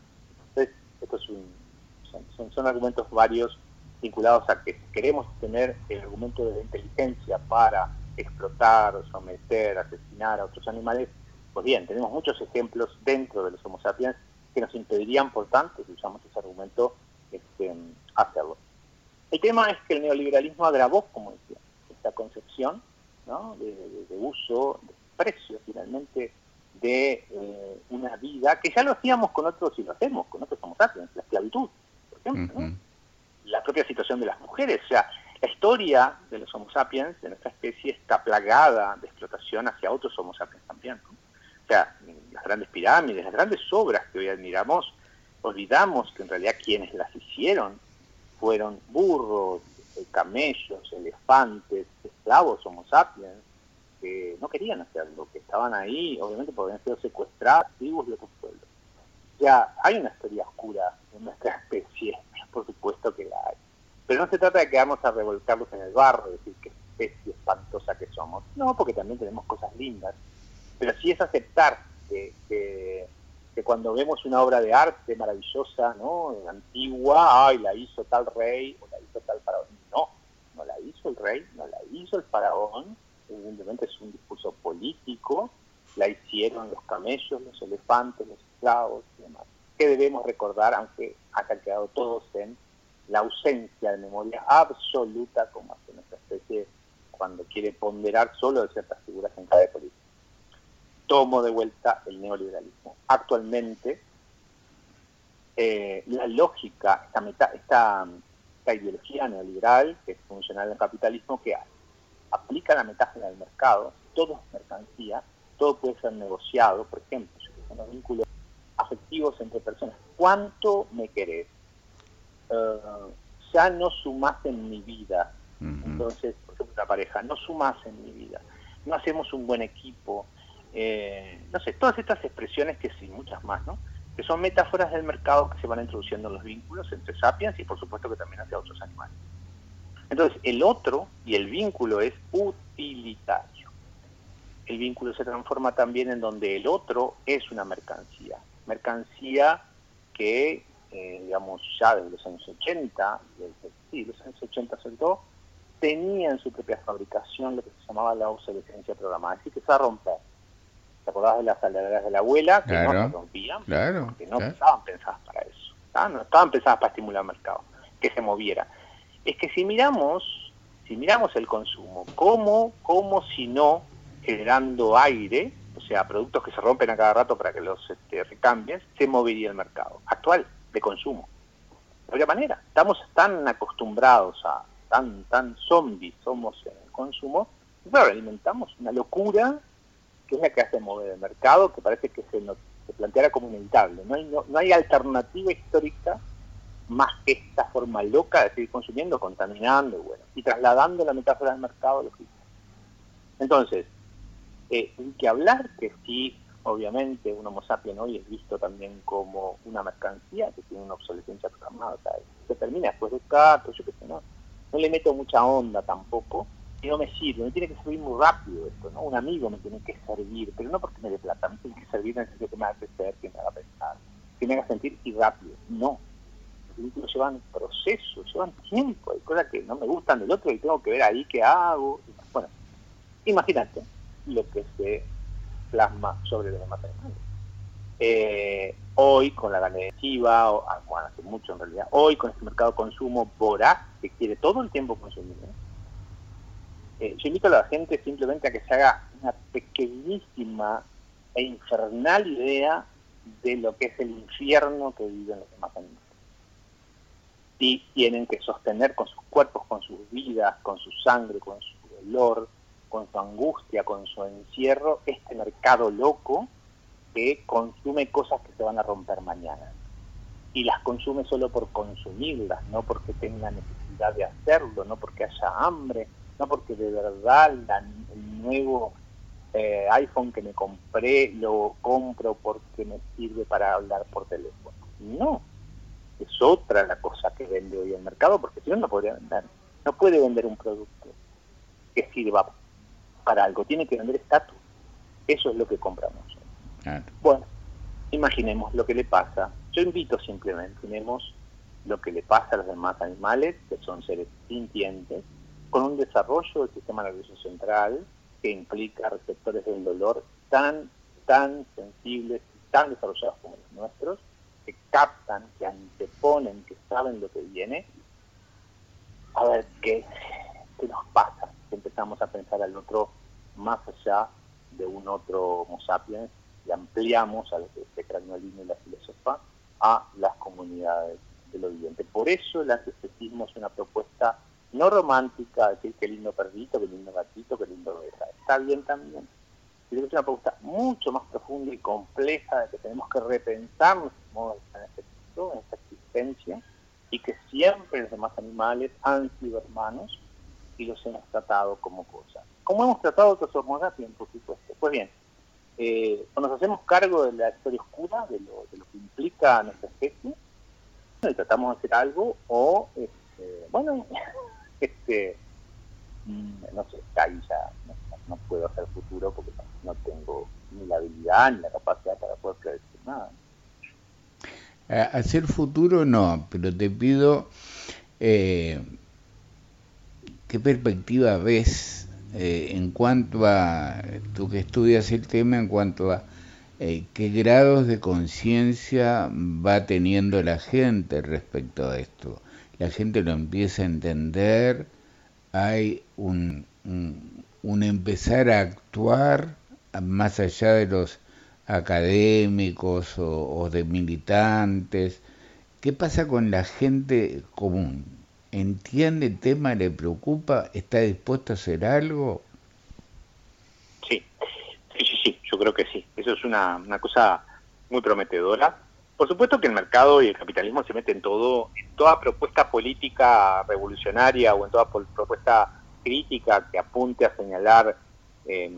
[0.48, 3.58] Entonces, estos son, son argumentos varios
[4.00, 10.44] vinculados a que queremos tener el argumento de la inteligencia para explotar, someter, asesinar a
[10.44, 11.08] otros animales,
[11.52, 14.16] pues bien, tenemos muchos ejemplos dentro de los Homo sapiens
[14.54, 16.94] que nos impedirían, por tanto, si usamos ese argumento,
[17.30, 17.74] este,
[18.14, 18.56] hacerlo.
[19.30, 21.58] El tema es que el neoliberalismo agravó, como decía,
[21.90, 22.82] esta concepción
[23.58, 26.32] de, uso, de precio finalmente
[26.80, 30.58] de eh, una vida que ya lo hacíamos con otros y lo hacemos con otros
[30.62, 31.68] Homo sapiens, la esclavitud,
[32.10, 32.76] por ejemplo
[33.46, 34.80] la propia situación de las mujeres.
[34.84, 35.08] O sea,
[35.40, 40.18] la historia de los Homo sapiens, de nuestra especie, está plagada de explotación hacia otros
[40.18, 41.00] Homo sapiens también.
[41.04, 41.96] O sea,
[42.32, 44.92] las grandes pirámides, las grandes obras que hoy admiramos,
[45.42, 47.78] olvidamos que en realidad quienes las hicieron
[48.38, 49.62] fueron burros,
[49.96, 53.42] eh, camellos, elefantes, esclavos Homo sapiens,
[54.00, 58.62] que no querían hacerlo, que estaban ahí, obviamente porque sido secuestrados, tribus de otros pueblos.
[59.36, 62.18] O sea, hay una historia oscura en nuestra especie
[62.52, 63.56] por supuesto que la hay.
[64.06, 67.96] Pero no se trata de quedarnos a revolcarlos en el barro, decir qué especie espantosa
[67.96, 68.44] que somos.
[68.54, 70.14] No, porque también tenemos cosas lindas.
[70.78, 71.78] Pero sí es aceptar
[72.08, 73.08] que, que,
[73.64, 76.36] cuando vemos una obra de arte maravillosa, ¿no?
[76.48, 79.66] Antigua, ay, la hizo tal rey o la hizo tal faraón.
[79.90, 80.10] No,
[80.54, 82.96] no la hizo el rey, no la hizo el faraón.
[83.28, 85.50] Evidentemente es un discurso político.
[85.96, 89.44] La hicieron los camellos, los elefantes, los esclavos y demás
[89.76, 92.56] que debemos recordar, aunque haya quedado todos en
[93.08, 96.66] la ausencia de memoria absoluta, como hace nuestra especie
[97.10, 99.96] cuando quiere ponderar solo de ciertas figuras en cada política.
[101.06, 102.96] Tomo de vuelta el neoliberalismo.
[103.06, 104.00] Actualmente,
[105.56, 108.06] eh, la lógica, esta, meta, esta,
[108.74, 111.54] ideología neoliberal, que es funcional el capitalismo, que
[112.30, 115.22] aplica la metáfora del mercado, todo es mercancía,
[115.56, 118.25] todo puede ser negociado, por ejemplo, si los vínculos
[118.86, 119.96] afectivos entre personas.
[120.16, 121.46] ¿Cuánto me querés?
[122.50, 122.78] Eh,
[123.52, 125.32] ya no sumas en mi vida.
[125.58, 128.40] Entonces, por ejemplo, la pareja, no sumas en mi vida.
[128.84, 130.26] No hacemos un buen equipo.
[130.74, 133.78] Eh, no sé, todas estas expresiones que sí, muchas más, ¿no?
[134.14, 137.64] Que son metáforas del mercado que se van introduciendo en los vínculos entre sapiens y
[137.64, 139.16] por supuesto que también hacia otros animales.
[140.10, 143.70] Entonces, el otro y el vínculo es utilitario.
[144.66, 148.36] El vínculo se transforma también en donde el otro es una mercancía
[148.66, 149.62] mercancía
[150.14, 155.20] que, eh, digamos, ya desde los años 80, desde, sí, los años 80 sobre todo,
[155.80, 159.60] tenía en su propia fabricación lo que se llamaba la obsolescencia programada, es decir, que
[159.60, 160.14] se va a romper.
[161.04, 163.62] ¿Te acordás de las saldaderas de la abuela que no se rompían?
[163.62, 165.74] Claro, porque no estaban pensadas para eso,
[166.10, 167.60] no estaban pensadas para estimular el mercado,
[168.00, 168.66] que se moviera.
[169.24, 170.52] Es que si miramos,
[170.88, 173.82] si miramos el consumo, ¿cómo, cómo si no
[174.22, 178.24] generando aire, o sea, productos que se rompen a cada rato para que los este,
[178.24, 181.28] recambies, se movería el mercado actual de consumo.
[182.08, 187.48] De otra manera, estamos tan acostumbrados a, tan, tan zombies somos en el consumo,
[187.90, 189.58] claro, alimentamos una locura
[190.26, 193.30] que es la que hace mover el mercado, que parece que se, nos, se planteara
[193.30, 194.02] como inevitable.
[194.04, 196.18] No hay, no, hay alternativa histórica
[196.88, 201.60] más que esta forma loca de seguir consumiendo, contaminando, bueno, y trasladando la metáfora del
[201.60, 202.24] mercado a lo que
[203.38, 203.86] Entonces,
[204.70, 209.58] eh, hay que hablar que sí, obviamente, un Homo sapiens hoy es visto también como
[209.64, 211.98] una mercancía que tiene una obsolescencia programada,
[212.48, 214.22] se termina después de cato, yo qué sé, ¿no?
[214.72, 216.46] No le meto mucha onda tampoco,
[216.82, 219.02] y no me sirve, me tiene que servir muy rápido esto, ¿no?
[219.02, 221.90] Un amigo me tiene que servir, pero no porque me dé plata, me tiene que
[221.90, 223.96] servir en el sentido que me haga crecer, que me haga pensar,
[224.38, 226.00] que me haga sentir y rápido, no.
[226.68, 230.58] Los vínculos llevan procesos, llevan tiempo, hay cosas que no me gustan del otro y
[230.58, 232.00] tengo que ver ahí qué hago.
[232.32, 232.48] Bueno,
[233.24, 233.82] imagínate,
[234.26, 235.04] lo que se
[235.70, 237.18] plasma sobre los demás animales.
[237.98, 242.44] Eh, hoy con la ganadería, o, ah, bueno, hace mucho en realidad, hoy con este
[242.44, 245.36] mercado de consumo voraz que quiere todo el tiempo consumir.
[247.00, 247.14] ¿eh?
[247.18, 250.82] yo invito a la gente simplemente a que se haga una pequeñísima
[251.34, 252.86] e infernal idea
[253.42, 256.02] de lo que es el infierno que viven los demás animales.
[257.58, 261.74] Y tienen que sostener con sus cuerpos, con sus vidas, con su sangre, con su
[262.02, 262.48] dolor,
[262.88, 266.48] con su angustia, con su encierro, este mercado loco
[267.14, 269.72] que consume cosas que se van a romper mañana.
[270.52, 275.52] Y las consume solo por consumirlas, no porque tenga necesidad de hacerlo, no porque haya
[275.58, 277.52] hambre, no porque de verdad
[278.12, 278.92] el nuevo
[279.52, 284.76] eh, iPhone que me compré lo compro porque me sirve para hablar por teléfono.
[284.98, 285.40] No,
[286.18, 289.44] es otra la cosa que vende hoy el mercado, porque si no, no podría vender.
[289.84, 291.08] No puede vender un producto
[291.94, 292.52] que sirva
[293.26, 294.56] para algo, tiene que vender estatus.
[295.26, 296.22] Eso es lo que compramos.
[297.20, 297.44] Bueno,
[298.12, 299.50] imaginemos lo que le pasa.
[299.72, 301.34] Yo invito simplemente, imaginemos
[301.84, 305.24] lo que le pasa a los demás animales, que son seres sintientes,
[305.70, 308.06] con un desarrollo del sistema nervioso central
[308.40, 310.88] que implica receptores del dolor tan,
[311.26, 314.18] tan sensibles tan desarrollados como los nuestros,
[314.64, 317.86] que captan, que anteponen, que saben lo que viene,
[319.34, 320.04] a ver qué,
[320.78, 323.10] qué nos pasa, empezamos a pensar al otro
[323.56, 324.28] más allá
[324.72, 326.30] de un otro Homo sapiens
[326.66, 329.38] y ampliamos a este y la filosofía
[329.80, 331.18] a las comunidades
[331.52, 332.04] de lo viviente.
[332.04, 334.38] Por eso el antiespecismo es una propuesta
[334.72, 338.24] no romántica, decir qué lindo perrito, qué lindo gatito, qué lindo oveja.
[338.40, 339.28] Está bien también.
[339.88, 344.22] Pero es una propuesta mucho más profunda y compleja de que tenemos que repensar nuestro
[344.34, 344.82] modo de estar
[345.52, 346.62] en esta existencia,
[347.10, 350.18] y que siempre los demás animales han sido hermanos
[350.78, 352.44] y los hemos tratado como cosas.
[352.64, 354.74] Como hemos tratado otros sapiens, por supuesto.
[354.78, 355.10] Pues bien,
[355.78, 359.88] eh, nos hacemos cargo de la historia oscura, de lo, de lo que implica nuestra
[359.88, 360.34] especie,
[361.22, 364.06] y tratamos de hacer algo, o, este, bueno,
[364.80, 365.36] este,
[366.26, 367.70] mm, no sé, ahí ya
[368.28, 372.56] no, puedo hacer futuro porque no, tengo ni la habilidad ni la capacidad para poder
[372.58, 373.30] predecir nada.
[374.88, 377.48] Hacer futuro no, pero te pido
[378.20, 378.80] eh,
[380.48, 384.02] qué perspectiva ves eh, en cuanto a,
[384.34, 386.24] tú que estudias el tema, en cuanto a
[386.80, 392.42] eh, qué grados de conciencia va teniendo la gente respecto a esto
[392.78, 394.86] la gente lo empieza a entender,
[395.52, 399.56] hay un, un, empezar a actuar
[400.02, 401.18] más allá de los
[401.66, 405.20] académicos o, de militantes.
[405.80, 408.04] ¿Qué pasa con la gente común?
[408.56, 412.40] ¿Entiende el tema, le preocupa, está dispuesto a hacer algo?
[414.08, 414.24] Sí,
[414.96, 416.06] sí, sí, sí, yo creo que sí.
[416.16, 417.44] Eso es una, una cosa
[417.90, 418.74] muy prometedora.
[419.14, 422.70] Por supuesto que el mercado y el capitalismo se meten en todo, en toda propuesta
[422.70, 425.70] política revolucionaria o en toda propuesta
[426.02, 427.94] crítica que apunte a señalar,
[428.46, 428.74] em,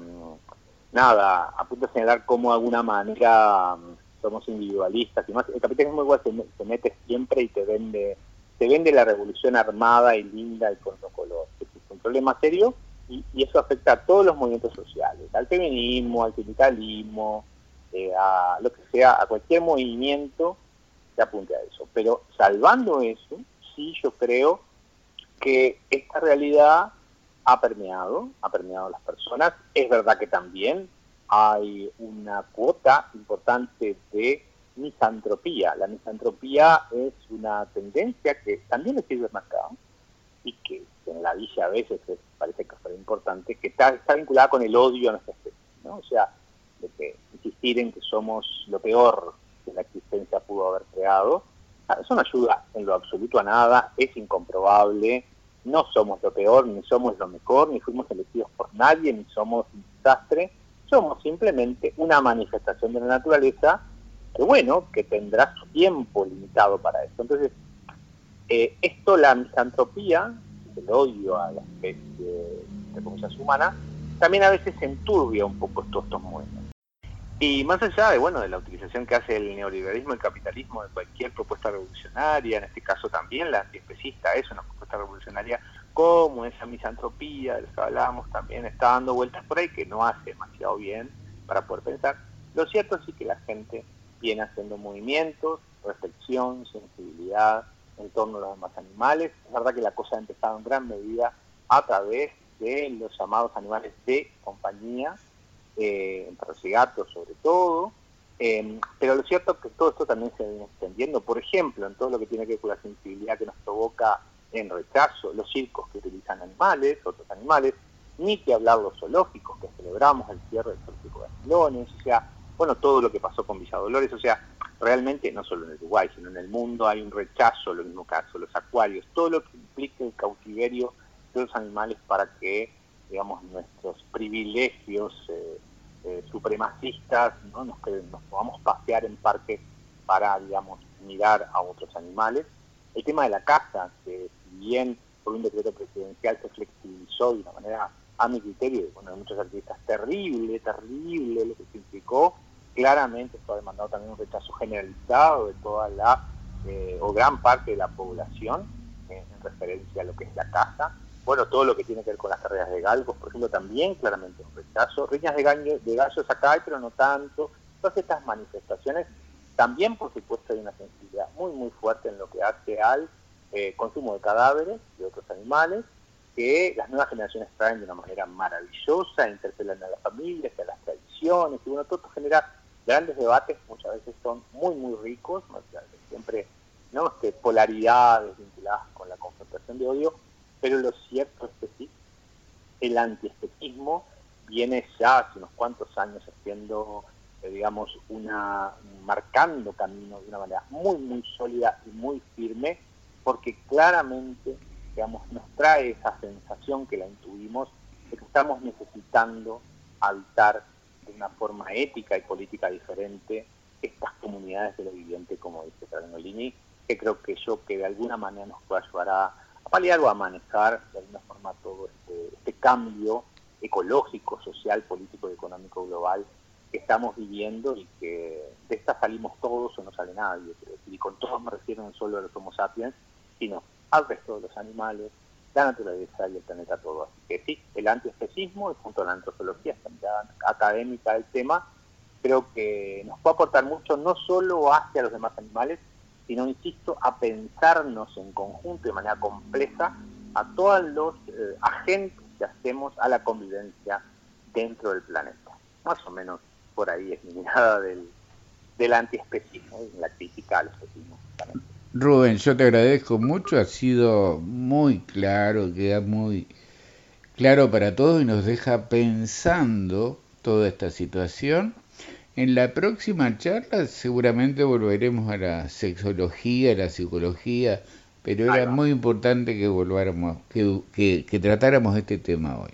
[0.90, 5.48] nada, apunte a señalar cómo de alguna manera em, somos individualistas y más.
[5.54, 8.16] El capitalismo igual se, mete siempre y te vende,
[8.58, 11.46] te vende la revolución armada y linda y con color.
[11.60, 12.74] Es un problema serio
[13.08, 17.44] y, y eso afecta a todos los movimientos sociales, al feminismo, al sindicalismo,
[17.92, 20.56] eh, a lo que sea, a cualquier movimiento
[21.16, 21.88] que apunte a eso.
[21.94, 23.38] Pero salvando eso,
[23.74, 24.60] sí yo creo
[25.40, 26.92] que esta realidad
[27.44, 29.54] ha permeado, ha permeado a las personas.
[29.72, 30.88] Es verdad que también
[31.28, 34.44] hay una cuota importante de
[34.78, 35.74] misantropía.
[35.76, 39.70] La misantropía es una tendencia que también sirve al mercado
[40.44, 42.00] y que en la villa a veces
[42.38, 45.58] parece que es importante, que está, está vinculada con el odio a nuestra especie.
[45.84, 45.96] ¿no?
[45.96, 46.32] O sea,
[46.80, 51.42] de que insistir en que somos lo peor que la existencia pudo haber creado,
[51.88, 55.24] ah, eso no ayuda en lo absoluto a nada, es incomprobable,
[55.64, 59.66] no somos lo peor, ni somos lo mejor, ni fuimos elegidos por nadie, ni somos
[59.74, 60.52] un desastre,
[60.86, 63.82] somos simplemente una manifestación de la naturaleza
[64.34, 67.22] que bueno, que tendrá su tiempo limitado para eso.
[67.22, 67.50] Entonces,
[68.48, 70.32] eh, esto, la misantropía,
[70.76, 72.26] el odio a la especie
[72.94, 73.76] de comillas humana,
[74.18, 76.59] también a veces enturbia un poco estos, estos movimientos.
[77.40, 80.88] Y más allá de bueno de la utilización que hace el neoliberalismo, el capitalismo de
[80.88, 85.61] cualquier propuesta revolucionaria, en este caso también la antiespecista es una propuesta revolucionaria,
[85.94, 90.05] como esa misantropía de la que hablábamos también está dando vueltas por ahí que no
[90.05, 91.11] hace demasiado bien
[91.46, 92.16] para poder pensar.
[92.55, 93.84] Lo cierto sí que la gente
[94.20, 97.64] viene haciendo movimientos, reflexión, sensibilidad
[97.98, 99.32] en torno a los demás animales.
[99.46, 101.32] Es verdad que la cosa ha empezado en gran medida
[101.68, 105.16] a través de los llamados animales de compañía,
[105.76, 106.30] eh,
[106.62, 107.92] y gatos sobre todo,
[108.40, 111.94] Eh, pero lo cierto es que todo esto también se viene extendiendo, por ejemplo, en
[111.96, 114.20] todo lo que tiene que ver con la sensibilidad que nos provoca
[114.52, 117.74] en rechazo los circos que utilizan animales, otros animales,
[118.16, 122.30] ni que hablar los zoológicos que celebramos el cierre del zoológico de Milones, o sea,
[122.59, 124.44] bueno, todo lo que pasó con Villa Dolores, o sea,
[124.80, 128.36] realmente no solo en Uruguay, sino en el mundo hay un rechazo, lo mismo caso,
[128.36, 130.92] los acuarios, todo lo que implica el cautiverio
[131.32, 132.72] de los animales para que,
[133.09, 135.61] digamos, nuestros privilegios eh,
[136.04, 137.64] eh, supremacistas ¿no?
[137.64, 137.78] nos,
[138.11, 139.61] nos podamos pasear en parques
[140.04, 142.44] para, digamos, mirar a otros animales.
[142.92, 147.42] El tema de la caza, que si bien por un decreto presidencial se flexibilizó de
[147.42, 152.34] una manera a mi criterio, bueno, de muchos artistas, terrible, terrible lo que implicó,
[152.79, 156.24] claramente esto ha demandado también un rechazo generalizado de toda la,
[156.64, 158.68] eh, o gran parte de la población
[159.09, 160.95] en referencia a lo que es la caza.
[161.24, 163.97] Bueno, todo lo que tiene que ver con las carreras de galgos, por ejemplo, también
[163.97, 165.09] claramente un rechazo.
[165.09, 167.51] Riñas de gallos acá hay, pero no tanto.
[167.81, 169.09] Todas estas manifestaciones,
[169.57, 173.09] también por supuesto hay una sensibilidad muy, muy fuerte en lo que hace al
[173.51, 175.85] eh, consumo de cadáveres de otros animales,
[176.37, 180.79] que las nuevas generaciones traen de una manera maravillosa, interpelan a las familias, a las
[180.83, 182.57] tradiciones, y bueno, todo esto genera
[182.89, 185.45] grandes debates muchas veces son muy, muy ricos,
[186.09, 186.47] siempre
[186.91, 187.09] ¿no?
[187.09, 190.14] Este, polaridades vinculadas con la confrontación de odio,
[190.62, 191.91] pero lo cierto es que sí,
[192.80, 194.07] el antiespecismo
[194.47, 197.05] viene ya hace unos cuantos años haciendo,
[197.43, 198.72] eh, digamos, una
[199.05, 202.78] marcando camino de una manera muy, muy sólida y muy firme,
[203.22, 204.57] porque claramente,
[204.95, 207.68] digamos, nos trae esa sensación que la intuimos
[208.11, 209.61] de que estamos necesitando
[210.01, 210.64] habitar
[211.09, 213.46] de una forma ética y política diferente
[213.82, 215.86] estas comunidades de lo viviente, como dice
[216.18, 216.54] Lini,
[216.86, 219.34] que creo que yo que de alguna manera nos puede ayudar a,
[219.70, 223.24] paliar o a manejar de alguna forma todo este, este, cambio
[223.61, 226.24] ecológico, social, político y económico global
[226.72, 230.54] que estamos viviendo y que de esta salimos todos o no sale nadie.
[230.86, 232.94] Y con todos me refiero no solo a los Homo sapiens,
[233.38, 235.11] sino al resto de los animales,
[235.55, 237.05] la naturaleza y el planeta todo.
[237.05, 241.66] Así que sí, el antiespecismo, junto a la antropología, esta mirada académica del tema,
[242.22, 245.78] creo que nos puede aportar mucho no solo hacia los demás animales,
[246.26, 249.96] sino, insisto, a pensarnos en conjunto de manera compleja
[250.34, 254.03] a todos los eh, agentes que hacemos a la convivencia
[254.53, 255.53] dentro del planeta.
[255.84, 256.40] Más o menos
[256.74, 258.09] por ahí es mi mirada del,
[258.76, 261.18] del antiespecismo, la crítica al especismo.
[261.95, 266.47] Rubén, yo te agradezco mucho, ha sido muy claro, queda muy
[267.34, 271.74] claro para todos y nos deja pensando toda esta situación.
[272.36, 277.80] En la próxima charla seguramente volveremos a la sexología, a la psicología,
[278.22, 282.70] pero era muy importante que volváramos, que, que, tratáramos este tema hoy.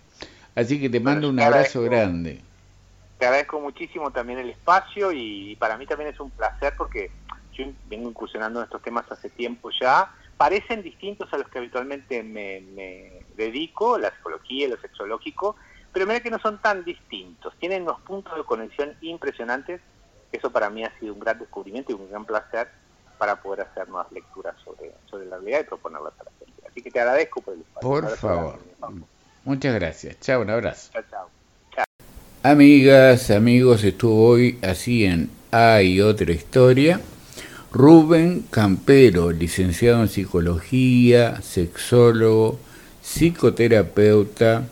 [0.56, 2.40] Así que te mando un abrazo grande.
[3.18, 7.10] Te agradezco muchísimo también el espacio y para mí también es un placer porque
[7.56, 12.22] yo vengo incursionando en estos temas hace tiempo ya, parecen distintos a los que habitualmente
[12.22, 15.56] me, dedico, la psicología y lo sexológico,
[15.92, 19.80] pero mira que no son tan distintos, tienen unos puntos de conexión impresionantes,
[20.32, 22.68] eso para mí ha sido un gran descubrimiento y un gran placer
[23.18, 26.62] para poder hacer nuevas lecturas sobre, sobre la realidad y proponerlas a la gente.
[26.68, 27.88] Así que te agradezco por el espacio.
[27.88, 28.58] Por favor.
[29.44, 30.18] Muchas gracias.
[30.20, 30.90] Chao, un abrazo.
[30.92, 31.28] Chao, chao.
[32.42, 37.00] Amigas, amigos, estuvo hoy así en Hay otra historia.
[37.74, 42.60] Rubén Campero, licenciado en psicología, sexólogo,
[43.02, 44.68] psicoterapeuta,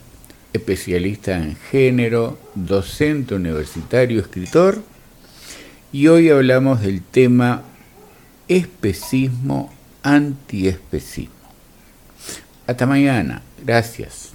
[0.53, 4.85] especialista en género, docente universitario, escritor.
[5.91, 7.65] Y hoy hablamos del tema
[8.47, 9.73] especismo,
[10.05, 11.35] antiespecismo.
[12.69, 13.43] Hasta mañana.
[13.65, 14.32] Gracias.